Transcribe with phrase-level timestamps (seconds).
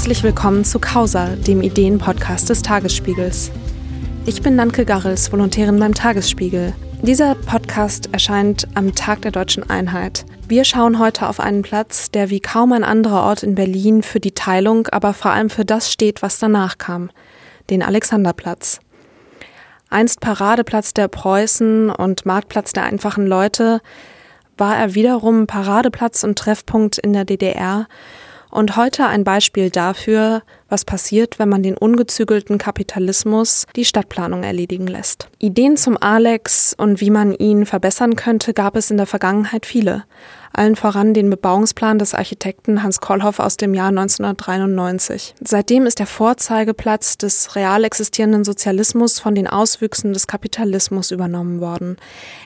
[0.00, 3.50] Herzlich willkommen zu Causa, dem Ideenpodcast des Tagesspiegels.
[4.24, 6.72] Ich bin Nanke Garrels, Volontärin beim Tagesspiegel.
[7.02, 10.24] Dieser Podcast erscheint am Tag der deutschen Einheit.
[10.48, 14.20] Wir schauen heute auf einen Platz, der wie kaum ein anderer Ort in Berlin für
[14.20, 17.10] die Teilung, aber vor allem für das steht, was danach kam,
[17.68, 18.80] den Alexanderplatz.
[19.90, 23.82] Einst Paradeplatz der Preußen und Marktplatz der einfachen Leute,
[24.56, 27.86] war er wiederum Paradeplatz und Treffpunkt in der DDR
[28.50, 34.86] und heute ein Beispiel dafür, was passiert, wenn man den ungezügelten Kapitalismus die Stadtplanung erledigen
[34.86, 35.28] lässt.
[35.38, 40.04] Ideen zum Alex und wie man ihn verbessern könnte, gab es in der Vergangenheit viele.
[40.52, 45.36] Allen voran den Bebauungsplan des Architekten Hans Kollhoff aus dem Jahr 1993.
[45.40, 51.96] Seitdem ist der Vorzeigeplatz des real existierenden Sozialismus von den Auswüchsen des Kapitalismus übernommen worden.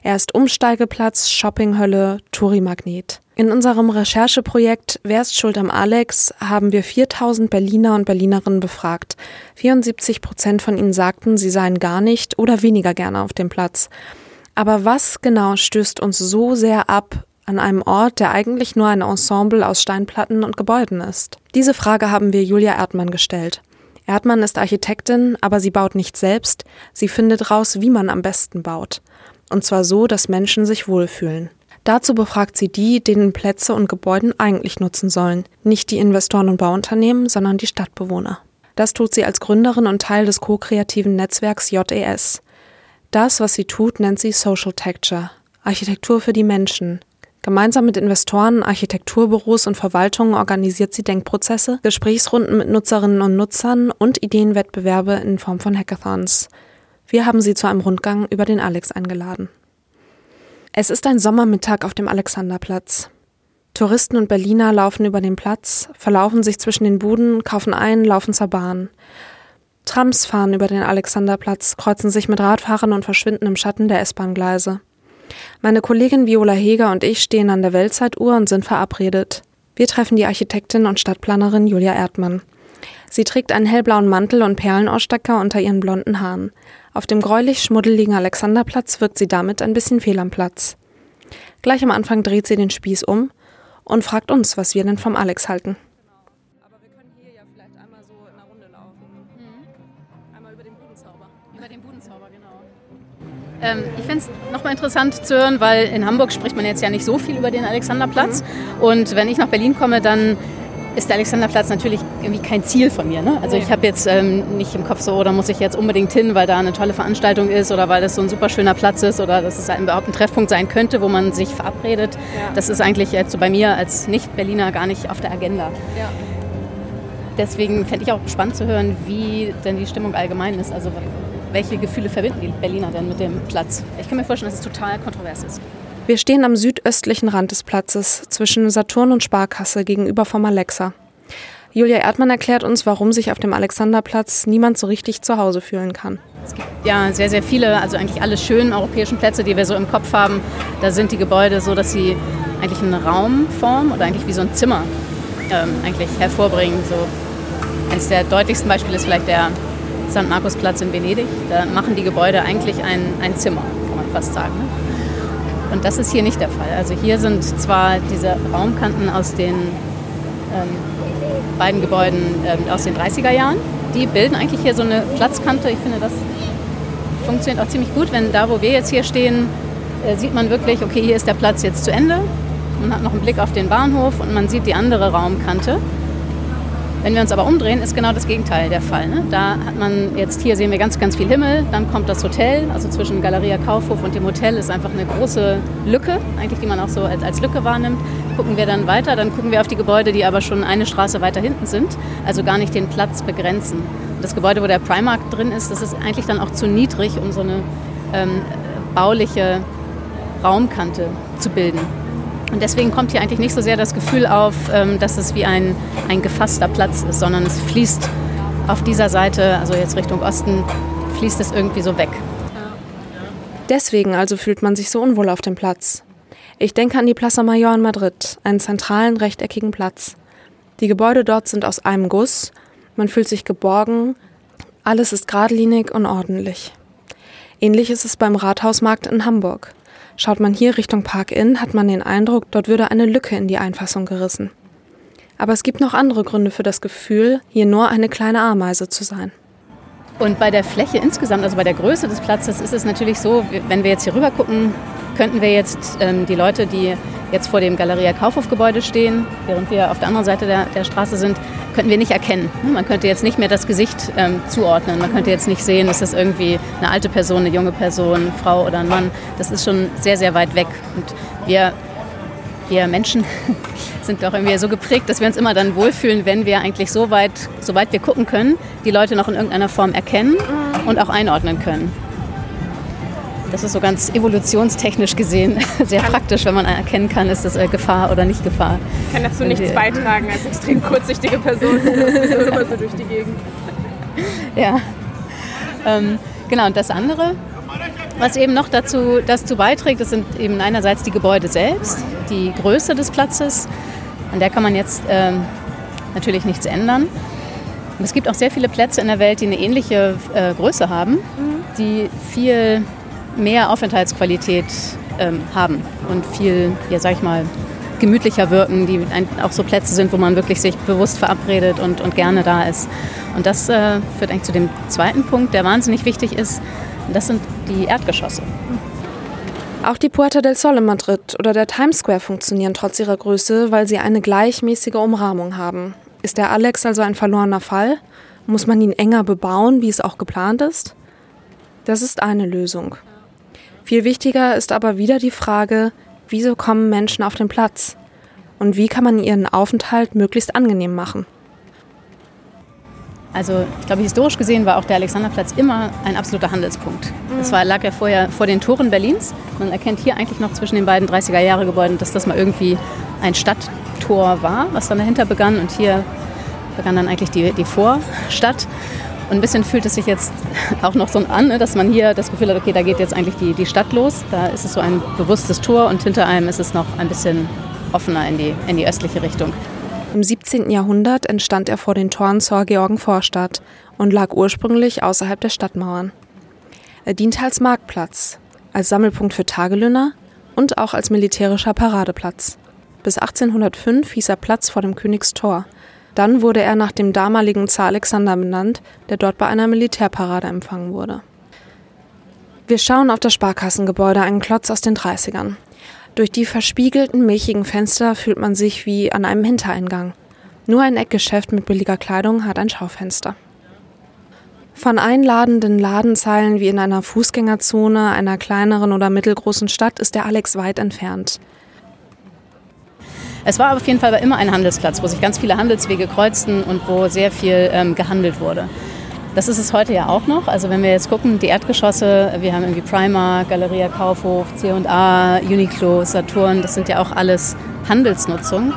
[0.02, 3.20] Er ist Umsteigeplatz, Shoppinghölle, Touri-Magnet.
[3.36, 9.16] In unserem Rechercheprojekt Wer ist schuld am Alex haben wir 4000 Berliner und Berlinerinnen befragt.
[9.56, 13.90] 74 Prozent von ihnen sagten, sie seien gar nicht oder weniger gerne auf dem Platz.
[14.54, 19.00] Aber was genau stößt uns so sehr ab an einem Ort, der eigentlich nur ein
[19.00, 21.38] Ensemble aus Steinplatten und Gebäuden ist?
[21.56, 23.62] Diese Frage haben wir Julia Erdmann gestellt.
[24.06, 28.62] Erdmann ist Architektin, aber sie baut nicht selbst, sie findet raus, wie man am besten
[28.62, 29.02] baut.
[29.50, 31.50] Und zwar so, dass Menschen sich wohlfühlen.
[31.84, 35.44] Dazu befragt sie die, denen Plätze und Gebäuden eigentlich nutzen sollen.
[35.62, 38.40] Nicht die Investoren und Bauunternehmen, sondern die Stadtbewohner.
[38.74, 42.42] Das tut sie als Gründerin und Teil des co-kreativen Netzwerks JES.
[43.10, 45.30] Das, was sie tut, nennt sie Social Texture,
[45.62, 47.00] Architektur für die Menschen.
[47.42, 54.22] Gemeinsam mit Investoren, Architekturbüros und Verwaltungen organisiert sie Denkprozesse, Gesprächsrunden mit Nutzerinnen und Nutzern und
[54.24, 56.48] Ideenwettbewerbe in Form von Hackathons.
[57.06, 59.50] Wir haben sie zu einem Rundgang über den Alex eingeladen.
[60.76, 63.08] Es ist ein Sommermittag auf dem Alexanderplatz.
[63.74, 68.34] Touristen und Berliner laufen über den Platz, verlaufen sich zwischen den Buden, kaufen ein, laufen
[68.34, 68.88] zur Bahn.
[69.84, 74.80] Trams fahren über den Alexanderplatz, kreuzen sich mit Radfahrern und verschwinden im Schatten der S-Bahn-Gleise.
[75.60, 79.42] Meine Kollegin Viola Heger und ich stehen an der Weltzeituhr und sind verabredet.
[79.76, 82.42] Wir treffen die Architektin und Stadtplanerin Julia Erdmann.
[83.08, 86.50] Sie trägt einen hellblauen Mantel und Perlenohrstecker unter ihren blonden Haaren.
[86.94, 90.76] Auf dem gräulich schmuddeligen Alexanderplatz wirkt sie damit ein bisschen fehl am Platz.
[91.60, 93.32] Gleich am Anfang dreht sie den Spieß um
[93.82, 95.76] und fragt uns, was wir denn vom Alex halten.
[103.60, 106.90] Ähm, ich finde es nochmal interessant zu hören, weil in Hamburg spricht man jetzt ja
[106.90, 108.42] nicht so viel über den Alexanderplatz.
[108.42, 108.82] Mhm.
[108.82, 110.36] Und wenn ich nach Berlin komme, dann
[110.96, 113.22] ist der Alexanderplatz natürlich irgendwie kein Ziel von mir.
[113.22, 113.38] Ne?
[113.42, 116.34] Also ich habe jetzt ähm, nicht im Kopf so, da muss ich jetzt unbedingt hin,
[116.34, 119.20] weil da eine tolle Veranstaltung ist oder weil das so ein super schöner Platz ist
[119.20, 122.14] oder dass es überhaupt ein Treffpunkt sein könnte, wo man sich verabredet.
[122.14, 122.52] Ja.
[122.54, 125.70] Das ist eigentlich jetzt so bei mir als Nicht-Berliner gar nicht auf der Agenda.
[125.98, 126.08] Ja.
[127.36, 130.72] Deswegen fände ich auch spannend zu hören, wie denn die Stimmung allgemein ist.
[130.72, 130.92] Also
[131.52, 133.82] welche Gefühle verbinden die Berliner denn mit dem Platz?
[134.00, 135.60] Ich kann mir vorstellen, dass es total kontrovers ist.
[136.06, 140.92] Wir stehen am südöstlichen Rand des Platzes zwischen Saturn und Sparkasse gegenüber vom Alexa.
[141.72, 145.94] Julia Erdmann erklärt uns, warum sich auf dem Alexanderplatz niemand so richtig zu Hause fühlen
[145.94, 146.18] kann.
[146.44, 149.74] Es gibt ja sehr, sehr viele, also eigentlich alle schönen europäischen Plätze, die wir so
[149.74, 150.42] im Kopf haben.
[150.82, 152.18] Da sind die Gebäude so, dass sie
[152.60, 154.82] eigentlich eine Raumform oder eigentlich wie so ein Zimmer
[155.50, 156.80] ähm, eigentlich hervorbringen.
[156.86, 156.96] So
[157.90, 159.50] eines der deutlichsten Beispiele ist vielleicht der
[160.10, 160.28] St.
[160.28, 161.26] Markusplatz in Venedig.
[161.48, 164.52] Da machen die Gebäude eigentlich ein, ein Zimmer, kann man fast sagen.
[164.58, 164.93] Ne?
[165.74, 166.68] Und das ist hier nicht der Fall.
[166.78, 170.68] Also hier sind zwar diese Raumkanten aus den ähm,
[171.58, 173.56] beiden Gebäuden ähm, aus den 30er Jahren,
[173.92, 175.68] die bilden eigentlich hier so eine Platzkante.
[175.70, 176.12] Ich finde, das
[177.26, 179.48] funktioniert auch ziemlich gut, wenn da, wo wir jetzt hier stehen,
[180.06, 182.20] äh, sieht man wirklich, okay, hier ist der Platz jetzt zu Ende.
[182.80, 185.80] Man hat noch einen Blick auf den Bahnhof und man sieht die andere Raumkante.
[187.04, 189.06] Wenn wir uns aber umdrehen, ist genau das Gegenteil der Fall.
[189.06, 189.26] Ne?
[189.30, 192.70] Da hat man jetzt hier sehen wir ganz, ganz viel Himmel, dann kommt das Hotel,
[192.72, 196.80] also zwischen Galeria Kaufhof und dem Hotel ist einfach eine große Lücke, eigentlich die man
[196.80, 197.98] auch so als, als Lücke wahrnimmt.
[198.38, 201.20] Gucken wir dann weiter, dann gucken wir auf die Gebäude, die aber schon eine Straße
[201.20, 203.82] weiter hinten sind, also gar nicht den Platz begrenzen.
[204.22, 207.32] Das Gebäude, wo der Primark drin ist, das ist eigentlich dann auch zu niedrig, um
[207.32, 207.56] so eine
[208.14, 208.40] ähm,
[208.94, 209.60] bauliche
[210.42, 211.08] Raumkante
[211.38, 211.80] zu bilden.
[212.54, 215.44] Und deswegen kommt hier eigentlich nicht so sehr das Gefühl auf, ähm, dass es wie
[215.44, 215.74] ein,
[216.08, 218.08] ein gefasster Platz ist, sondern es fließt
[218.68, 220.62] auf dieser Seite, also jetzt Richtung Osten,
[221.18, 222.10] fließt es irgendwie so weg.
[223.68, 226.04] Deswegen also fühlt man sich so unwohl auf dem Platz.
[226.60, 230.14] Ich denke an die Plaza Mayor in Madrid, einen zentralen rechteckigen Platz.
[230.78, 232.52] Die Gebäude dort sind aus einem Guss,
[232.94, 234.14] man fühlt sich geborgen,
[234.84, 236.72] alles ist geradlinig und ordentlich.
[237.60, 239.74] Ähnlich ist es beim Rathausmarkt in Hamburg.
[240.16, 243.48] Schaut man hier Richtung Park Inn, hat man den Eindruck, dort würde eine Lücke in
[243.48, 244.50] die Einfassung gerissen.
[245.38, 249.02] Aber es gibt noch andere Gründe für das Gefühl, hier nur eine kleine Ameise zu
[249.02, 249.32] sein.
[250.18, 253.44] Und bei der Fläche insgesamt, also bei der Größe des Platzes, ist es natürlich so,
[253.68, 254.72] wenn wir jetzt hier rüber gucken,
[255.16, 256.94] könnten wir jetzt ähm, die Leute, die
[257.32, 261.16] jetzt vor dem Galeria Kaufhofgebäude stehen, während wir auf der anderen Seite der, der Straße
[261.16, 261.36] sind,
[261.74, 262.50] könnten wir nicht erkennen.
[262.72, 264.98] Man könnte jetzt nicht mehr das Gesicht ähm, zuordnen.
[264.98, 268.64] Man könnte jetzt nicht sehen, ist das irgendwie eine alte Person, eine junge Person, Frau
[268.66, 269.10] oder ein Mann.
[269.36, 270.68] Das ist schon sehr, sehr weit weg.
[270.96, 271.04] Und
[271.46, 271.72] wir,
[272.68, 273.24] wir Menschen
[274.02, 277.10] sind doch irgendwie so geprägt, dass wir uns immer dann wohlfühlen, wenn wir eigentlich so
[277.10, 280.36] weit, so weit wir gucken können, die Leute noch in irgendeiner Form erkennen
[280.86, 281.92] und auch einordnen können.
[283.54, 287.68] Das ist so ganz evolutionstechnisch gesehen sehr praktisch, wenn man erkennen kann, ist das äh,
[287.68, 288.80] Gefahr oder nicht Gefahr.
[289.06, 291.78] Ich kann dazu nichts beitragen als extrem kurzsichtige Person.
[291.86, 293.38] immer so durch die Gegend.
[294.56, 294.80] Ja.
[295.86, 296.18] Ähm,
[296.48, 297.36] genau, und das andere,
[298.18, 301.98] was eben noch dazu, dazu beiträgt, das sind eben einerseits die Gebäude selbst,
[302.30, 303.68] die Größe des Platzes,
[304.32, 305.42] an der kann man jetzt ähm,
[306.14, 307.08] natürlich nichts ändern.
[307.98, 310.88] Und es gibt auch sehr viele Plätze in der Welt, die eine ähnliche äh, Größe
[310.88, 311.18] haben,
[311.78, 312.82] die viel
[313.36, 314.64] mehr Aufenthaltsqualität
[315.18, 317.44] ähm, haben und viel, ja sag ich mal,
[318.00, 319.00] gemütlicher wirken, die
[319.42, 322.88] auch so Plätze sind, wo man wirklich sich bewusst verabredet und, und gerne da ist.
[323.36, 326.60] Und das äh, führt eigentlich zu dem zweiten Punkt, der wahnsinnig wichtig ist.
[327.12, 328.42] Das sind die Erdgeschosse.
[329.84, 333.70] Auch die Puerta del Sol in Madrid oder der Times Square funktionieren trotz ihrer Größe,
[333.70, 335.94] weil sie eine gleichmäßige Umrahmung haben.
[336.22, 337.98] Ist der Alex also ein verlorener Fall?
[338.46, 340.94] Muss man ihn enger bebauen, wie es auch geplant ist?
[341.84, 342.96] Das ist eine Lösung.
[343.84, 345.92] Viel wichtiger ist aber wieder die Frage,
[346.30, 347.98] wieso kommen Menschen auf den Platz?
[348.58, 351.26] Und wie kann man ihren Aufenthalt möglichst angenehm machen?
[353.34, 357.12] Also ich glaube, historisch gesehen war auch der Alexanderplatz immer ein absoluter Handelspunkt.
[357.36, 359.34] Das war, lag ja vorher vor den Toren Berlins.
[359.58, 362.78] Man erkennt hier eigentlich noch zwischen den beiden 30er-Jahre-Gebäuden, dass das mal irgendwie
[363.20, 365.58] ein Stadttor war, was dann dahinter begann.
[365.58, 366.04] Und hier
[366.76, 368.68] begann dann eigentlich die, die Vorstadt.
[369.30, 370.32] Und ein bisschen fühlt es sich jetzt
[370.82, 373.14] auch noch so an, ne, dass man hier das Gefühl hat, okay, da geht jetzt
[373.14, 374.22] eigentlich die, die Stadt los.
[374.30, 377.48] Da ist es so ein bewusstes Tor und hinter einem ist es noch ein bisschen
[377.92, 379.52] offener in die, in die östliche Richtung.
[380.14, 380.70] Im 17.
[380.70, 383.62] Jahrhundert entstand er vor den Toren zur Georgenvorstadt
[383.98, 386.12] und lag ursprünglich außerhalb der Stadtmauern.
[387.04, 388.38] Er diente als Marktplatz,
[388.72, 390.12] als Sammelpunkt für Tagelöhner
[390.54, 392.58] und auch als militärischer Paradeplatz.
[393.02, 395.66] Bis 1805 hieß er Platz vor dem Königstor.
[396.14, 400.92] Dann wurde er nach dem damaligen Zar Alexander benannt, der dort bei einer Militärparade empfangen
[400.92, 401.22] wurde.
[402.68, 405.56] Wir schauen auf das Sparkassengebäude, einen Klotz aus den 30ern.
[406.14, 410.12] Durch die verspiegelten, milchigen Fenster fühlt man sich wie an einem Hintereingang.
[410.66, 413.34] Nur ein Eckgeschäft mit billiger Kleidung hat ein Schaufenster.
[414.74, 420.54] Von einladenden Ladenzeilen wie in einer Fußgängerzone einer kleineren oder mittelgroßen Stadt ist der Alex
[420.56, 421.40] weit entfernt.
[423.44, 426.88] Es war auf jeden Fall immer ein Handelsplatz, wo sich ganz viele Handelswege kreuzten und
[426.88, 428.68] wo sehr viel ähm, gehandelt wurde.
[429.34, 430.46] Das ist es heute ja auch noch.
[430.46, 436.04] Also wenn wir jetzt gucken, die Erdgeschosse, wir haben irgendwie Primark, Galeria Kaufhof, C&A, Uniqlo,
[436.04, 437.56] Saturn, das sind ja auch alles
[437.88, 438.72] Handelsnutzungen,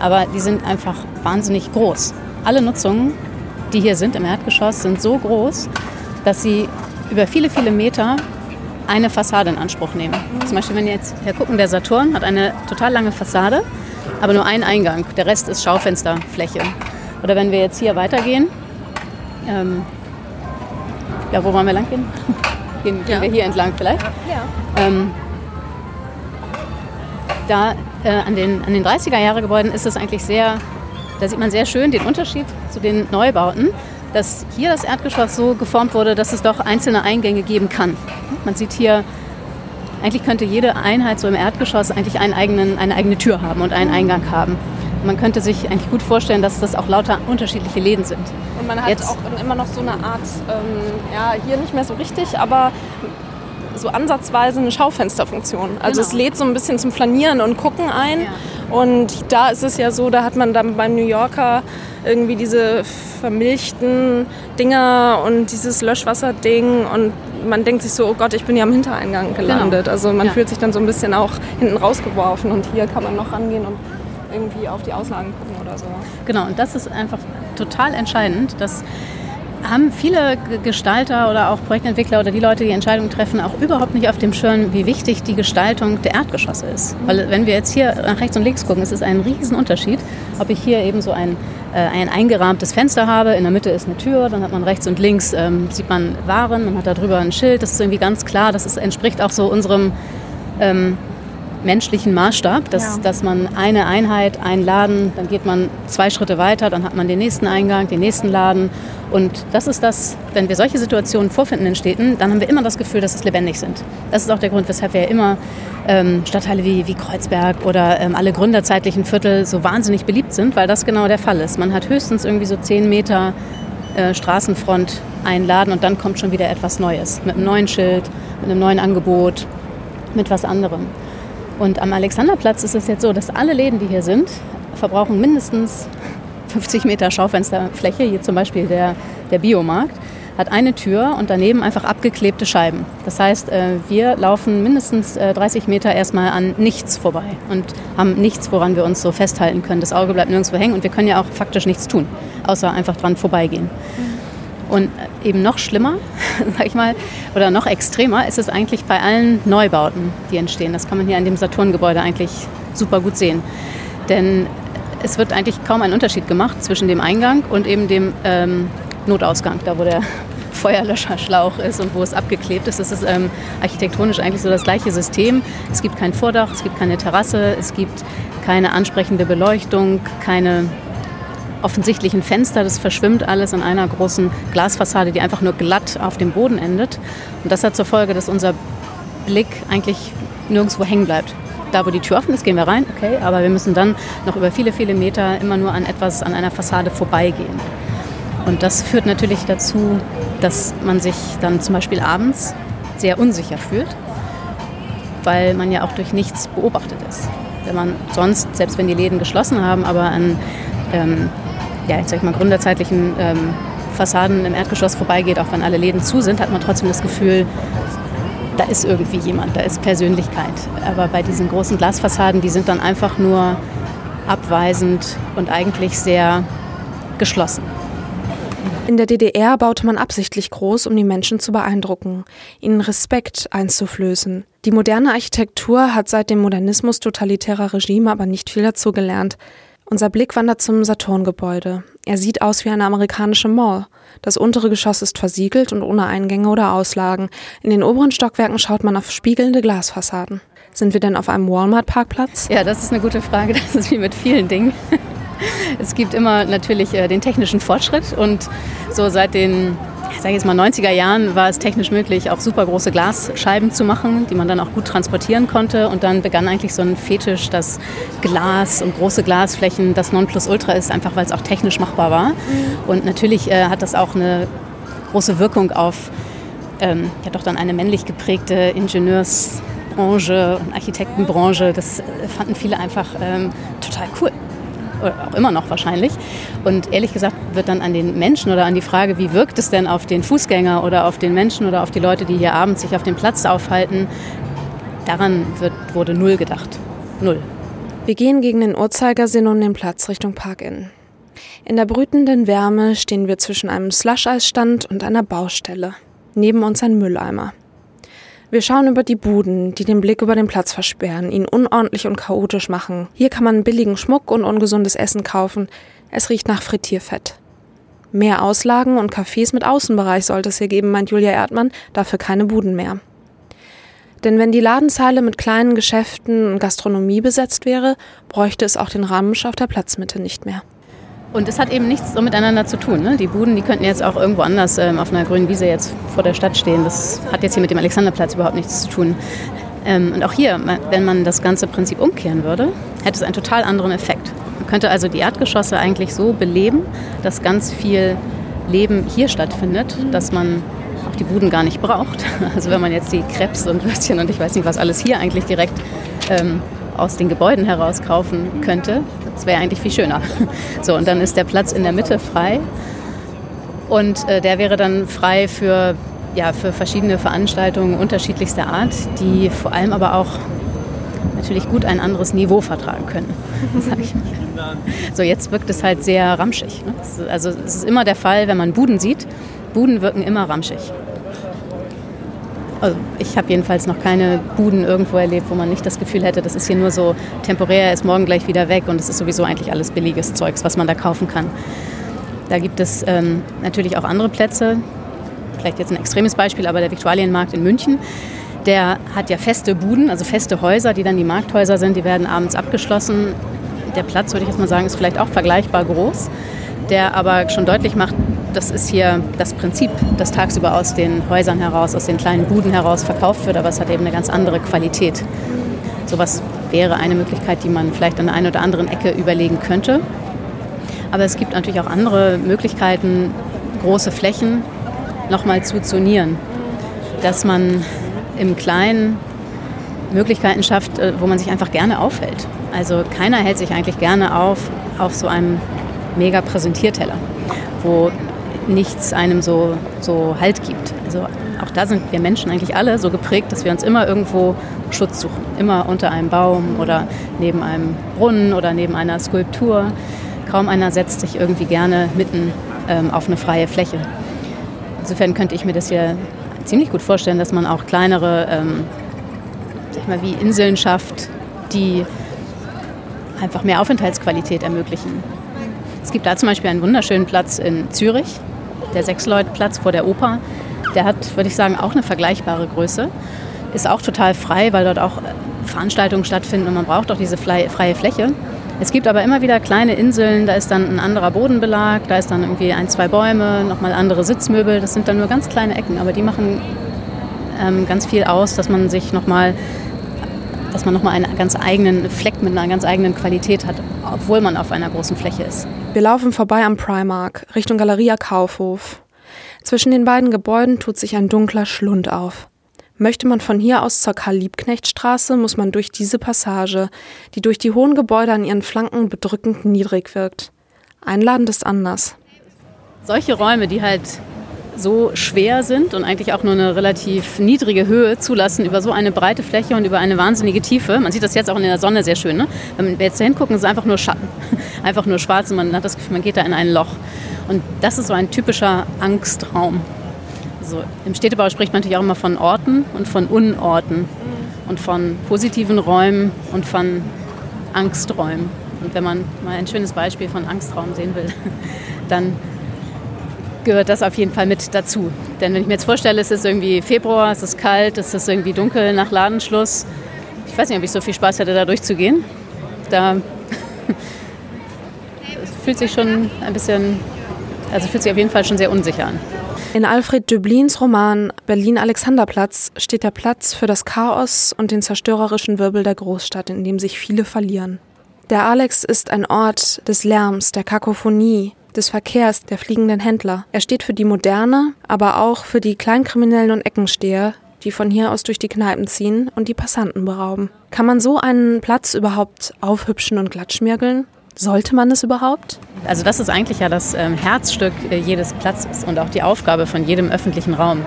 [0.00, 2.14] aber die sind einfach wahnsinnig groß.
[2.42, 3.12] Alle Nutzungen,
[3.74, 5.68] die hier sind im Erdgeschoss, sind so groß,
[6.24, 6.70] dass sie
[7.10, 8.16] über viele, viele Meter
[8.86, 10.14] eine Fassade in Anspruch nehmen.
[10.46, 13.62] Zum Beispiel, wenn wir jetzt hier gucken, der Saturn hat eine total lange Fassade,
[14.22, 15.04] aber nur einen Eingang.
[15.18, 16.60] Der Rest ist Schaufensterfläche.
[17.22, 18.48] Oder wenn wir jetzt hier weitergehen,
[19.46, 19.82] ähm,
[21.32, 22.04] ja, wo wollen wir lang gehen?
[22.84, 23.22] gehen, gehen Ja.
[23.22, 24.02] wir hier entlang vielleicht?
[24.02, 24.42] Ja.
[24.82, 25.10] Ähm,
[27.48, 27.72] da
[28.04, 30.58] äh, an den, an den 30er-Jahre-Gebäuden ist es eigentlich sehr,
[31.20, 33.70] da sieht man sehr schön den Unterschied zu den Neubauten,
[34.12, 37.96] dass hier das Erdgeschoss so geformt wurde, dass es doch einzelne Eingänge geben kann.
[38.44, 39.04] Man sieht hier,
[40.02, 43.72] eigentlich könnte jede Einheit so im Erdgeschoss eigentlich einen eigenen, eine eigene Tür haben und
[43.72, 44.56] einen Eingang haben.
[45.04, 48.20] Man könnte sich eigentlich gut vorstellen, dass das auch lauter unterschiedliche Läden sind.
[48.60, 51.84] Und man hat Jetzt- auch immer noch so eine Art, ähm, ja, hier nicht mehr
[51.84, 52.72] so richtig, aber
[53.76, 55.70] so ansatzweise eine Schaufensterfunktion.
[55.80, 56.08] Also Genau.
[56.08, 58.22] es lädt so ein bisschen zum Flanieren und Gucken ein.
[58.22, 58.26] Ja.
[58.74, 61.62] Und da ist es ja so, da hat man dann beim New Yorker
[62.04, 62.82] irgendwie diese
[63.20, 64.26] vermilchten
[64.58, 67.12] Dinger und dieses Löschwasserding und
[67.48, 69.88] man denkt sich so, oh Gott, ich bin ja am Hintereingang gelandet.
[69.88, 70.32] Also man Ja.
[70.32, 73.64] fühlt sich dann so ein bisschen auch hinten rausgeworfen und hier kann man noch rangehen
[73.64, 73.76] und
[74.32, 75.86] irgendwie auf die Auslagen gucken oder so.
[76.26, 77.18] Genau, und das ist einfach
[77.56, 78.56] total entscheidend.
[78.58, 78.84] Das
[79.68, 84.08] haben viele Gestalter oder auch Projektentwickler oder die Leute, die Entscheidungen treffen, auch überhaupt nicht
[84.08, 86.96] auf dem Schirm, wie wichtig die Gestaltung der Erdgeschosse ist.
[87.06, 89.98] Weil wenn wir jetzt hier nach rechts und links gucken, ist es ein Riesenunterschied,
[90.38, 91.36] ob ich hier eben so ein,
[91.74, 94.86] äh, ein eingerahmtes Fenster habe, in der Mitte ist eine Tür, dann hat man rechts
[94.86, 97.98] und links, ähm, sieht man Waren, man hat da drüber ein Schild, das ist irgendwie
[97.98, 99.92] ganz klar, das ist, entspricht auch so unserem
[100.60, 100.96] ähm,
[101.64, 103.02] menschlichen Maßstab, dass, ja.
[103.02, 107.08] dass man eine Einheit, einen Laden, dann geht man zwei Schritte weiter, dann hat man
[107.08, 108.70] den nächsten Eingang, den nächsten Laden.
[109.10, 112.62] Und das ist das, wenn wir solche Situationen vorfinden in Städten, dann haben wir immer
[112.62, 113.82] das Gefühl, dass es lebendig sind.
[114.10, 115.38] Das ist auch der Grund, weshalb wir ja immer
[115.86, 120.66] ähm, Stadtteile wie, wie Kreuzberg oder ähm, alle gründerzeitlichen Viertel so wahnsinnig beliebt sind, weil
[120.66, 121.58] das genau der Fall ist.
[121.58, 123.32] Man hat höchstens irgendwie so zehn Meter
[123.96, 127.20] äh, Straßenfront einladen und dann kommt schon wieder etwas Neues.
[127.24, 128.04] Mit einem neuen Schild,
[128.40, 129.46] mit einem neuen Angebot,
[130.14, 130.86] mit was anderem.
[131.58, 134.30] Und am Alexanderplatz ist es jetzt so, dass alle Läden, die hier sind,
[134.74, 135.88] verbrauchen mindestens
[136.48, 138.04] 50 Meter Schaufensterfläche.
[138.04, 138.94] Hier zum Beispiel der,
[139.30, 139.96] der Biomarkt
[140.38, 142.86] hat eine Tür und daneben einfach abgeklebte Scheiben.
[143.04, 147.64] Das heißt, äh, wir laufen mindestens 30 äh, Meter erstmal an nichts vorbei und
[147.96, 149.80] haben nichts, woran wir uns so festhalten können.
[149.80, 152.06] Das Auge bleibt nirgendwo hängen und wir können ja auch faktisch nichts tun,
[152.46, 153.68] außer einfach dran vorbeigehen.
[154.68, 154.90] Und
[155.24, 155.94] eben noch schlimmer,
[156.56, 156.94] sag ich mal,
[157.34, 160.72] oder noch extremer ist es eigentlich bei allen Neubauten, die entstehen.
[160.72, 162.30] Das kann man hier an dem Saturngebäude eigentlich
[162.74, 163.42] super gut sehen.
[164.08, 164.46] Denn
[165.02, 168.68] es wird eigentlich kaum ein Unterschied gemacht zwischen dem Eingang und eben dem ähm,
[169.06, 170.02] Notausgang, da wo der
[170.52, 172.80] Feuerlöscherschlauch ist und wo es abgeklebt ist.
[172.80, 173.30] Es ist ähm,
[173.62, 175.42] architektonisch eigentlich so das gleiche System.
[175.70, 178.04] Es gibt kein Vordach, es gibt keine Terrasse, es gibt
[178.44, 180.64] keine ansprechende Beleuchtung, keine
[181.62, 182.64] offensichtlichen Fenster.
[182.64, 186.98] Das verschwimmt alles in einer großen Glasfassade, die einfach nur glatt auf dem Boden endet.
[187.42, 188.54] Und das hat zur Folge, dass unser
[189.26, 190.12] Blick eigentlich
[190.48, 191.34] nirgendwo hängen bleibt.
[191.72, 194.36] Da, wo die Tür offen ist, gehen wir rein, okay, aber wir müssen dann noch
[194.36, 197.60] über viele, viele Meter immer nur an etwas, an einer Fassade vorbeigehen.
[198.46, 200.00] Und das führt natürlich dazu,
[200.40, 202.54] dass man sich dann zum Beispiel abends
[202.96, 203.88] sehr unsicher fühlt,
[205.24, 207.28] weil man ja auch durch nichts beobachtet ist.
[207.66, 210.38] Wenn man sonst, selbst wenn die Läden geschlossen haben, aber an
[210.94, 211.28] ähm,
[211.88, 213.54] ja, ich sag mal, gründerzeitlichen ähm,
[213.94, 217.46] Fassaden im Erdgeschoss vorbeigeht, auch wenn alle Läden zu sind, hat man trotzdem das Gefühl,
[218.56, 220.52] da ist irgendwie jemand, da ist Persönlichkeit.
[220.84, 223.56] Aber bei diesen großen Glasfassaden, die sind dann einfach nur
[224.26, 226.44] abweisend und eigentlich sehr
[227.18, 227.62] geschlossen.
[228.86, 232.24] In der DDR baute man absichtlich groß, um die Menschen zu beeindrucken,
[232.58, 234.44] ihnen Respekt einzuflößen.
[234.64, 239.36] Die moderne Architektur hat seit dem Modernismus totalitärer Regime aber nicht viel dazu gelernt.
[239.90, 241.82] Unser Blick wandert zum Saturngebäude.
[242.04, 243.86] Er sieht aus wie eine amerikanische Mall.
[244.20, 247.30] Das untere Geschoss ist versiegelt und ohne Eingänge oder Auslagen.
[247.62, 250.42] In den oberen Stockwerken schaut man auf spiegelnde Glasfassaden.
[250.74, 252.48] Sind wir denn auf einem Walmart-Parkplatz?
[252.50, 253.54] Ja, das ist eine gute Frage.
[253.54, 254.74] Das ist wie mit vielen Dingen.
[255.78, 258.48] Es gibt immer natürlich äh, den technischen Fortschritt und
[258.90, 259.76] so seit den
[260.20, 264.26] sage jetzt mal 90er Jahren war es technisch möglich, auch super große Glasscheiben zu machen,
[264.28, 265.88] die man dann auch gut transportieren konnte.
[265.88, 267.78] Und dann begann eigentlich so ein Fetisch, dass
[268.20, 272.28] Glas und große Glasflächen das Nonplusultra ist, einfach weil es auch technisch machbar war.
[272.30, 272.34] Mhm.
[272.86, 274.46] Und natürlich äh, hat das auch eine
[275.12, 276.10] große Wirkung auf
[276.80, 281.72] ähm, ja doch dann eine männlich geprägte Ingenieursbranche und Architektenbranche.
[281.72, 282.02] Das
[282.36, 283.50] fanden viele einfach ähm,
[283.80, 284.32] total cool
[285.02, 286.12] auch immer noch wahrscheinlich.
[286.64, 289.70] Und ehrlich gesagt wird dann an den Menschen oder an die Frage, wie wirkt es
[289.70, 292.82] denn auf den Fußgänger oder auf den Menschen oder auf die Leute, die hier abends
[292.82, 294.06] sich auf dem Platz aufhalten,
[295.06, 296.78] daran wird, wurde null gedacht.
[297.20, 297.40] Null.
[298.06, 300.90] Wir gehen gegen den Uhrzeigersinn und den Platz Richtung Park-In.
[301.64, 305.94] In der brütenden Wärme stehen wir zwischen einem Slush-Eisstand und einer Baustelle.
[306.34, 307.52] Neben uns ein Mülleimer.
[308.50, 312.16] Wir schauen über die Buden, die den Blick über den Platz versperren, ihn unordentlich und
[312.16, 313.08] chaotisch machen.
[313.12, 315.68] Hier kann man billigen Schmuck und ungesundes Essen kaufen.
[316.10, 317.34] Es riecht nach Frittierfett.
[318.10, 322.46] Mehr Auslagen und Cafés mit Außenbereich sollte es hier geben, meint Julia Erdmann, dafür keine
[322.46, 323.00] Buden mehr.
[324.24, 327.96] Denn wenn die Ladenzeile mit kleinen Geschäften und Gastronomie besetzt wäre,
[328.30, 330.62] bräuchte es auch den Ramsch auf der Platzmitte nicht mehr.
[331.32, 333.02] Und es hat eben nichts so miteinander zu tun.
[333.02, 333.16] Ne?
[333.16, 336.22] Die Buden, die könnten jetzt auch irgendwo anders ähm, auf einer grünen Wiese jetzt vor
[336.22, 336.84] der Stadt stehen.
[336.84, 339.14] Das hat jetzt hier mit dem Alexanderplatz überhaupt nichts zu tun.
[339.84, 340.58] Ähm, und auch hier,
[340.90, 342.68] wenn man das ganze Prinzip umkehren würde,
[343.04, 344.32] hätte es einen total anderen Effekt.
[344.58, 346.80] Man könnte also die Erdgeschosse eigentlich so beleben,
[347.22, 348.16] dass ganz viel
[348.70, 350.62] Leben hier stattfindet, dass man
[351.08, 352.24] auch die Buden gar nicht braucht.
[352.54, 355.18] Also wenn man jetzt die Krebs und Würstchen und ich weiß nicht was alles hier
[355.18, 355.74] eigentlich direkt
[356.30, 356.62] ähm,
[356.96, 359.02] aus den Gebäuden heraus kaufen könnte,
[359.38, 360.20] das wäre eigentlich viel schöner.
[360.82, 362.60] So, und dann ist der Platz in der Mitte frei.
[363.88, 365.94] Und äh, der wäre dann frei für,
[366.34, 370.38] ja, für verschiedene Veranstaltungen unterschiedlichster Art, die vor allem aber auch
[371.36, 373.32] natürlich gut ein anderes Niveau vertragen können.
[373.80, 374.14] Sag ich.
[375.14, 376.84] So, jetzt wirkt es halt sehr ramschig.
[376.84, 376.94] Ne?
[377.30, 379.26] Also es ist immer der Fall, wenn man Buden sieht.
[379.72, 380.78] Buden wirken immer ramschig.
[382.80, 386.42] Also ich habe jedenfalls noch keine Buden irgendwo erlebt, wo man nicht das Gefühl hätte,
[386.42, 389.42] das ist hier nur so temporär, ist morgen gleich wieder weg und es ist sowieso
[389.42, 391.46] eigentlich alles billiges Zeugs, was man da kaufen kann.
[392.48, 394.76] Da gibt es ähm, natürlich auch andere Plätze,
[395.58, 397.98] vielleicht jetzt ein extremes Beispiel, aber der Viktualienmarkt in München,
[398.66, 402.26] Der hat ja feste Buden, also feste Häuser, die dann die Markthäuser sind, die werden
[402.26, 403.34] abends abgeschlossen.
[403.96, 406.28] Der Platz, würde ich jetzt mal sagen, ist vielleicht auch vergleichbar groß,
[406.90, 408.14] der aber schon deutlich macht,
[408.54, 412.72] das ist hier das Prinzip, das tagsüber aus den Häusern heraus, aus den kleinen Buden
[412.72, 415.22] heraus verkauft wird, aber es hat eben eine ganz andere Qualität.
[416.06, 420.00] Sowas wäre eine Möglichkeit, die man vielleicht an der einen oder anderen Ecke überlegen könnte.
[421.10, 423.32] Aber es gibt natürlich auch andere Möglichkeiten,
[423.82, 424.62] große Flächen
[425.30, 426.36] nochmal zu zonieren.
[427.22, 427.84] Dass man
[428.38, 429.18] im Kleinen
[430.12, 432.46] Möglichkeiten schafft, äh, wo man sich einfach gerne aufhält.
[432.74, 434.58] Also keiner hält sich eigentlich gerne auf
[434.98, 435.60] auf so einem
[436.18, 437.14] mega Präsentierteller,
[437.82, 438.10] wo
[438.66, 440.92] nichts einem so, so Halt gibt.
[441.06, 441.26] Also
[441.62, 444.54] auch da sind wir Menschen eigentlich alle so geprägt, dass wir uns immer irgendwo
[444.90, 445.42] Schutz suchen.
[445.58, 447.08] Immer unter einem Baum oder
[447.38, 449.92] neben einem Brunnen oder neben einer Skulptur.
[450.50, 452.52] Kaum einer setzt sich irgendwie gerne mitten
[452.88, 453.98] ähm, auf eine freie Fläche.
[455.00, 456.16] Insofern könnte ich mir das hier
[456.64, 458.84] ziemlich gut vorstellen, dass man auch kleinere, ähm,
[459.90, 461.28] sag mal, wie Inseln schafft,
[461.72, 462.04] die
[463.40, 465.22] einfach mehr Aufenthaltsqualität ermöglichen.
[466.02, 468.40] Es gibt da zum Beispiel einen wunderschönen Platz in Zürich,
[468.94, 470.38] der Sechsleut-Platz vor der Oper.
[470.94, 473.08] Der hat, würde ich sagen, auch eine vergleichbare Größe.
[473.74, 475.20] Ist auch total frei, weil dort auch
[475.64, 478.32] Veranstaltungen stattfinden und man braucht auch diese freie Fläche.
[478.80, 482.30] Es gibt aber immer wieder kleine Inseln, da ist dann ein anderer Bodenbelag, da ist
[482.30, 484.80] dann irgendwie ein, zwei Bäume, nochmal andere Sitzmöbel.
[484.80, 486.60] Das sind dann nur ganz kleine Ecken, aber die machen
[487.60, 489.54] ähm, ganz viel aus, dass man sich nochmal
[490.72, 493.76] dass man nochmal einen ganz eigenen Fleck mit einer ganz eigenen Qualität hat,
[494.12, 495.66] obwohl man auf einer großen Fläche ist.
[495.92, 499.02] Wir laufen vorbei am Primark, Richtung Galeria Kaufhof.
[499.62, 502.48] Zwischen den beiden Gebäuden tut sich ein dunkler Schlund auf.
[502.96, 506.88] Möchte man von hier aus zur Karl-Liebknecht-Straße, muss man durch diese Passage,
[507.34, 510.52] die durch die hohen Gebäude an ihren Flanken bedrückend niedrig wirkt.
[511.00, 512.16] Einladend ist anders.
[513.04, 514.02] Solche Räume, die halt
[514.78, 519.12] so schwer sind und eigentlich auch nur eine relativ niedrige Höhe zulassen über so eine
[519.12, 521.00] breite Fläche und über eine wahnsinnige Tiefe.
[521.00, 522.36] Man sieht das jetzt auch in der Sonne sehr schön.
[522.36, 522.46] Ne?
[522.76, 524.28] Wenn wir jetzt da hingucken, ist es einfach nur Schatten,
[524.82, 526.90] einfach nur schwarz und man hat das Gefühl, man geht da in ein Loch.
[527.48, 529.80] Und das ist so ein typischer Angstraum.
[530.60, 534.04] Also Im Städtebau spricht man natürlich auch immer von Orten und von Unorten
[534.68, 537.02] und von positiven Räumen und von
[537.72, 538.50] Angsträumen.
[538.82, 541.26] Und wenn man mal ein schönes Beispiel von Angstraum sehen will,
[542.08, 542.34] dann
[543.64, 545.10] gehört das auf jeden Fall mit dazu.
[545.40, 548.28] Denn wenn ich mir jetzt vorstelle, es ist irgendwie Februar, es ist kalt, es ist
[548.28, 549.86] irgendwie dunkel nach Ladenschluss,
[550.46, 552.24] ich weiß nicht, ob ich so viel Spaß hätte, da durchzugehen.
[552.90, 553.16] Da
[555.64, 556.98] fühlt sich schon ein bisschen,
[557.72, 559.20] also fühlt sich auf jeden Fall schon sehr unsicher an.
[559.74, 565.82] In Alfred Döblins Roman Berlin-Alexanderplatz steht der Platz für das Chaos und den zerstörerischen Wirbel
[565.82, 567.78] der Großstadt, in dem sich viele verlieren.
[568.30, 573.46] Der Alex ist ein Ort des Lärms, der Kakophonie, des Verkehrs, der fliegenden Händler.
[573.52, 578.12] Er steht für die Moderne, aber auch für die Kleinkriminellen und Eckensteher, die von hier
[578.12, 580.50] aus durch die Kneipen ziehen und die Passanten berauben.
[580.70, 584.06] Kann man so einen Platz überhaupt aufhübschen und glattschmirgeln?
[584.36, 585.58] Sollte man es überhaupt?
[585.84, 589.66] Also das ist eigentlich ja das ähm, Herzstück äh, jedes Platzes und auch die Aufgabe
[589.66, 590.84] von jedem öffentlichen Raum,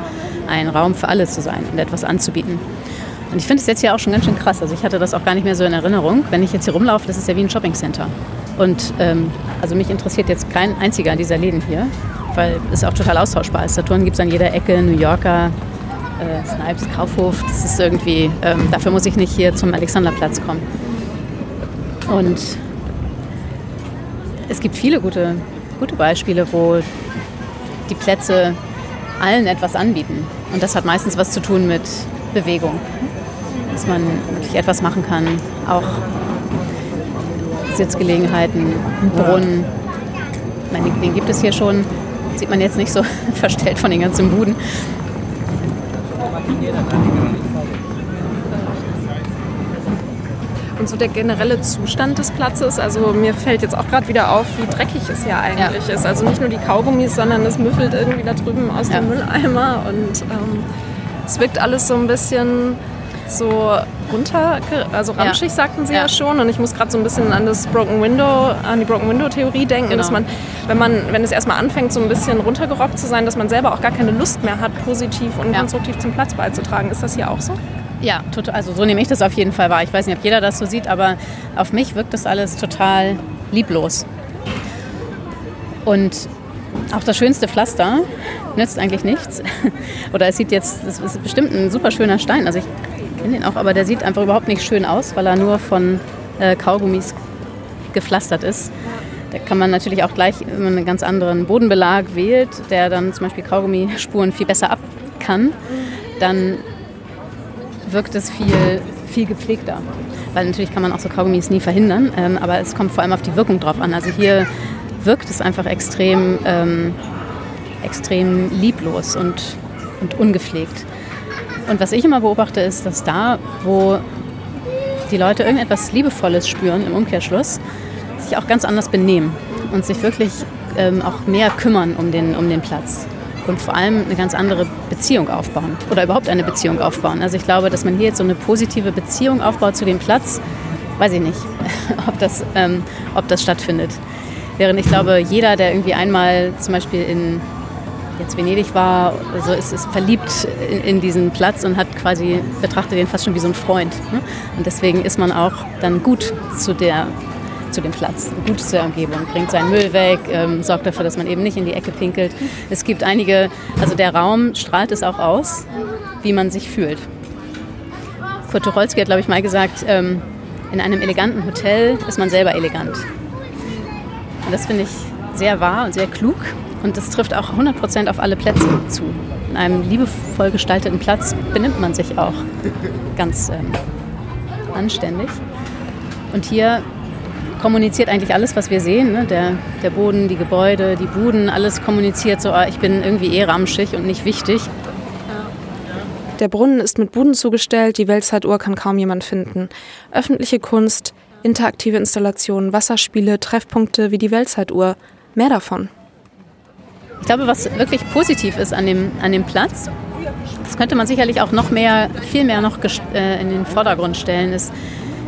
[0.47, 2.59] ein Raum für alle zu sein und etwas anzubieten.
[3.31, 4.61] Und ich finde es jetzt hier auch schon ganz schön krass.
[4.61, 6.25] Also ich hatte das auch gar nicht mehr so in Erinnerung.
[6.29, 8.07] Wenn ich jetzt hier rumlaufe, das ist ja wie ein Shoppingcenter.
[8.57, 11.87] Und ähm, also mich interessiert jetzt kein einziger dieser Läden hier,
[12.35, 13.75] weil es auch total austauschbar ist.
[13.75, 15.49] Saturn gibt es an jeder Ecke, New Yorker,
[16.19, 17.41] äh, Snipes, Kaufhof.
[17.43, 20.61] Das ist irgendwie, ähm, dafür muss ich nicht hier zum Alexanderplatz kommen.
[22.11, 22.39] Und
[24.49, 25.35] es gibt viele gute,
[25.79, 26.79] gute Beispiele, wo
[27.89, 28.53] die Plätze
[29.21, 30.25] allen etwas anbieten.
[30.53, 31.81] Und das hat meistens was zu tun mit
[32.33, 32.77] Bewegung.
[33.71, 35.25] Dass man wirklich etwas machen kann.
[35.67, 35.83] Auch
[37.75, 38.73] Sitzgelegenheiten,
[39.15, 39.63] Brunnen.
[40.65, 41.85] Ich meine, den gibt es hier schon.
[42.35, 43.03] Sieht man jetzt nicht so
[43.33, 44.55] verstellt von den ganzen Buden.
[50.79, 54.47] Und so der generelle Zustand des Platzes, also mir fällt jetzt auch gerade wieder auf,
[54.57, 55.93] wie dreckig es ja eigentlich ja.
[55.93, 56.07] ist.
[56.07, 58.95] Also nicht nur die Kaugummis, sondern es müffelt irgendwie da drüben aus ja.
[58.99, 60.63] dem Mülleimer und ähm,
[61.27, 62.77] es wirkt alles so ein bisschen
[63.37, 63.75] so
[64.11, 64.59] runter,
[64.91, 65.53] also ramschig, ja.
[65.53, 66.01] sagten sie ja.
[66.01, 66.09] ja.
[66.09, 66.39] schon.
[66.39, 69.29] Und ich muss gerade so ein bisschen an das Broken Window, an die Broken Window
[69.29, 70.01] Theorie denken, genau.
[70.01, 70.25] dass man,
[70.67, 73.73] wenn man, wenn es erstmal anfängt, so ein bisschen runtergerockt zu sein, dass man selber
[73.73, 75.59] auch gar keine Lust mehr hat, positiv und ja.
[75.59, 76.91] konstruktiv zum Platz beizutragen.
[76.91, 77.53] Ist das hier auch so?
[78.01, 79.83] Ja, also so nehme ich das auf jeden Fall wahr.
[79.83, 81.17] Ich weiß nicht, ob jeder das so sieht, aber
[81.55, 83.17] auf mich wirkt das alles total
[83.51, 84.05] lieblos.
[85.85, 86.27] Und
[86.93, 87.99] auch das schönste Pflaster
[88.55, 89.41] nützt eigentlich nichts.
[90.13, 92.47] Oder es sieht jetzt, das ist bestimmt ein super schöner Stein.
[92.47, 92.65] Also ich
[93.21, 95.99] kenne den auch, aber der sieht einfach überhaupt nicht schön aus, weil er nur von
[96.39, 97.13] äh, Kaugummis
[97.93, 98.71] gepflastert ist.
[99.31, 103.43] Da kann man natürlich auch gleich, einen ganz anderen Bodenbelag wählt, der dann zum Beispiel
[103.43, 104.79] Kaugummispuren viel besser ab
[105.19, 105.53] kann,
[106.19, 106.57] dann
[107.89, 109.77] wirkt es viel, viel gepflegter.
[110.33, 113.13] Weil natürlich kann man auch so Kaugummis nie verhindern, ähm, aber es kommt vor allem
[113.13, 113.93] auf die Wirkung drauf an.
[113.93, 114.47] Also hier
[115.03, 116.93] wirkt es einfach extrem, ähm,
[117.83, 119.41] extrem lieblos und,
[120.01, 120.85] und ungepflegt.
[121.69, 123.99] Und was ich immer beobachte, ist, dass da, wo
[125.11, 127.59] die Leute irgendetwas Liebevolles spüren im Umkehrschluss,
[128.19, 129.33] sich auch ganz anders benehmen
[129.71, 130.31] und sich wirklich
[130.77, 133.05] ähm, auch mehr kümmern um den, um den Platz
[133.47, 137.21] und vor allem eine ganz andere Beziehung aufbauen oder überhaupt eine Beziehung aufbauen.
[137.21, 140.39] Also ich glaube, dass man hier jetzt so eine positive Beziehung aufbaut zu dem Platz,
[140.99, 141.39] weiß ich nicht,
[142.07, 142.83] ob das, ähm,
[143.15, 143.91] ob das stattfindet.
[144.57, 147.41] Während ich glaube, jeder, der irgendwie einmal zum Beispiel in
[148.21, 152.97] jetzt Venedig war, also ist, ist verliebt in, in, diesen Platz und hat quasi betrachtet
[152.97, 153.93] den fast schon wie so ein Freund.
[154.11, 154.21] Ne?
[154.57, 157.07] Und deswegen ist man auch dann gut zu der
[157.71, 161.25] zu dem Platz, gut zur Umgebung, bringt seinen Müll weg, ähm, sorgt dafür, dass man
[161.25, 162.35] eben nicht in die Ecke pinkelt.
[162.69, 165.65] Es gibt einige, also der Raum strahlt es auch aus,
[166.21, 166.99] wie man sich fühlt.
[168.51, 170.21] Kurt Tucholsky hat, glaube ich, mal gesagt, ähm,
[170.73, 172.97] in einem eleganten Hotel ist man selber elegant.
[174.45, 174.89] Und das finde ich
[175.33, 176.35] sehr wahr und sehr klug.
[176.83, 179.03] Und das trifft auch 100% auf alle Plätze zu.
[179.49, 182.33] In einem liebevoll gestalteten Platz benimmt man sich auch
[183.17, 183.71] ganz ähm,
[184.73, 185.29] anständig.
[186.33, 186.81] Und hier
[187.61, 189.11] kommuniziert eigentlich alles, was wir sehen.
[189.11, 189.25] Ne?
[189.25, 193.43] Der, der Boden, die Gebäude, die Buden, alles kommuniziert so, ah, ich bin irgendwie eh
[193.43, 194.61] ramschig und nicht wichtig.
[196.39, 199.69] Der Brunnen ist mit Buden zugestellt, die Weltzeituhr kann kaum jemand finden.
[200.11, 201.13] Öffentliche Kunst,
[201.43, 204.95] interaktive Installationen, Wasserspiele, Treffpunkte wie die Weltzeituhr.
[205.35, 205.89] Mehr davon.
[207.21, 209.89] Ich glaube, was wirklich positiv ist an dem, an dem Platz,
[210.63, 212.77] das könnte man sicherlich auch noch mehr, viel mehr noch
[213.13, 214.71] äh, in den Vordergrund stellen, ist,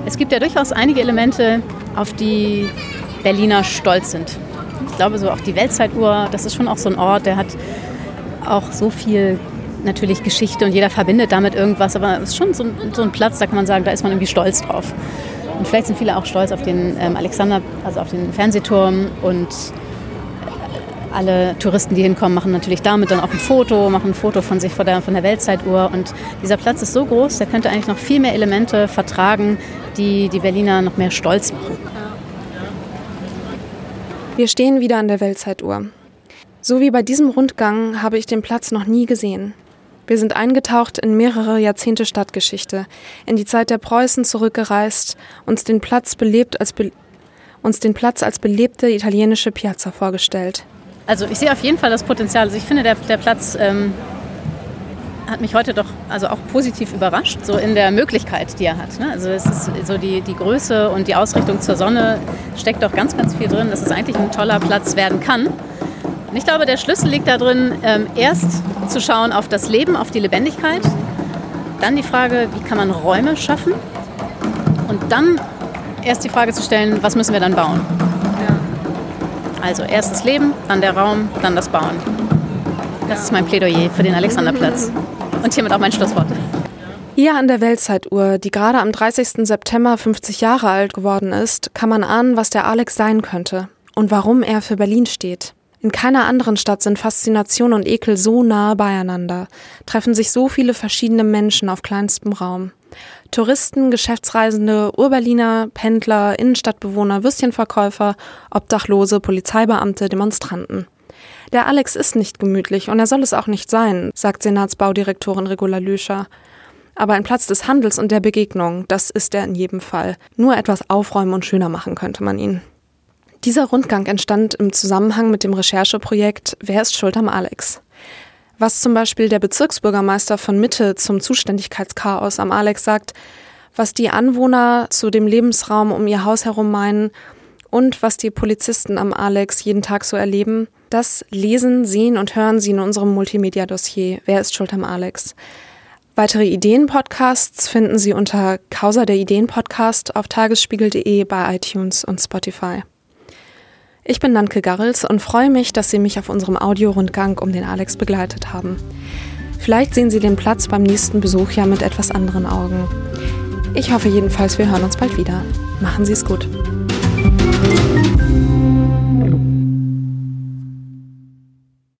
[0.06, 1.62] es gibt ja durchaus einige Elemente,
[1.96, 2.68] auf die
[3.24, 4.38] Berliner stolz sind.
[4.90, 7.48] Ich glaube, so auch die Weltzeituhr, das ist schon auch so ein Ort, der hat
[8.46, 9.40] auch so viel
[9.84, 13.12] natürlich Geschichte und jeder verbindet damit irgendwas, aber es ist schon so ein, so ein,
[13.12, 14.94] Platz, da kann man sagen, da ist man irgendwie stolz drauf.
[15.58, 19.48] Und vielleicht sind viele auch stolz auf den ähm, Alexander, also auf den Fernsehturm und
[21.14, 24.60] alle Touristen, die hinkommen, machen natürlich damit dann auch ein Foto, machen ein Foto von
[24.60, 25.90] sich von der, von der Weltzeituhr.
[25.94, 29.58] Und dieser Platz ist so groß, der könnte eigentlich noch viel mehr Elemente vertragen,
[29.98, 31.78] die die Berliner noch mehr stolz machen.
[34.36, 35.86] Wir stehen wieder an der Weltzeituhr.
[36.62, 39.54] So wie bei diesem Rundgang habe ich den Platz noch nie gesehen.
[40.08, 42.88] Wir sind eingetaucht in mehrere Jahrzehnte Stadtgeschichte,
[43.26, 46.92] in die Zeit der Preußen zurückgereist, uns den Platz belebt als be
[47.62, 50.66] uns den Platz als belebte italienische Piazza vorgestellt.
[51.06, 52.46] Also ich sehe auf jeden Fall das Potenzial.
[52.46, 53.94] Also ich finde, der, der Platz ähm,
[55.28, 59.00] hat mich heute doch also auch positiv überrascht, so in der Möglichkeit, die er hat.
[59.00, 59.10] Ne?
[59.12, 62.20] Also es ist so die, die Größe und die Ausrichtung zur Sonne
[62.56, 65.48] steckt doch ganz, ganz viel drin, dass es eigentlich ein toller Platz werden kann.
[65.48, 70.12] Und ich glaube, der Schlüssel liegt darin, ähm, erst zu schauen auf das Leben, auf
[70.12, 70.82] die Lebendigkeit,
[71.82, 73.74] dann die Frage, wie kann man Räume schaffen
[74.88, 75.40] und dann
[76.02, 77.82] erst die Frage zu stellen, was müssen wir dann bauen.
[79.64, 81.96] Also erst das Leben, dann der Raum, dann das Bauen.
[83.08, 84.92] Das ist mein Plädoyer für den Alexanderplatz.
[85.42, 86.28] Und hiermit auch mein Schlusswort.
[87.16, 89.48] Hier an der Weltzeituhr, die gerade am 30.
[89.48, 94.12] September 50 Jahre alt geworden ist, kann man ahnen, was der Alex sein könnte und
[94.12, 95.54] warum er für Berlin steht.
[95.80, 99.48] In keiner anderen Stadt sind Faszination und Ekel so nahe beieinander,
[99.86, 102.74] treffen sich so viele verschiedene Menschen auf kleinstem Raum.
[103.34, 108.16] Touristen, Geschäftsreisende, Urberliner, Pendler, Innenstadtbewohner, Würstchenverkäufer,
[108.52, 110.86] Obdachlose, Polizeibeamte, Demonstranten.
[111.52, 115.80] Der Alex ist nicht gemütlich und er soll es auch nicht sein, sagt Senatsbaudirektorin Regula
[115.80, 116.28] Lüscher.
[116.94, 120.16] Aber ein Platz des Handels und der Begegnung, das ist er in jedem Fall.
[120.36, 122.62] Nur etwas aufräumen und schöner machen könnte man ihn.
[123.46, 127.82] Dieser Rundgang entstand im Zusammenhang mit dem Rechercheprojekt Wer ist schuld am Alex?
[128.60, 133.14] Was zum Beispiel der Bezirksbürgermeister von Mitte zum Zuständigkeitschaos am Alex sagt,
[133.76, 137.12] was die Anwohner zu dem Lebensraum um ihr Haus herum meinen
[137.70, 142.60] und was die Polizisten am Alex jeden Tag so erleben, das lesen, sehen und hören
[142.60, 145.36] Sie in unserem Multimedia-Dossier Wer ist schuld am Alex?
[146.16, 152.84] Weitere Ideen-Podcasts finden Sie unter Causa der Ideen-Podcast auf tagesspiegel.de bei iTunes und Spotify.
[154.06, 157.64] Ich bin Nanke Garrels und freue mich, dass Sie mich auf unserem Audiorundgang um den
[157.64, 158.76] Alex begleitet haben.
[159.60, 162.86] Vielleicht sehen Sie den Platz beim nächsten Besuch ja mit etwas anderen Augen.
[163.76, 165.42] Ich hoffe jedenfalls, wir hören uns bald wieder.
[165.80, 166.50] Machen Sie es gut.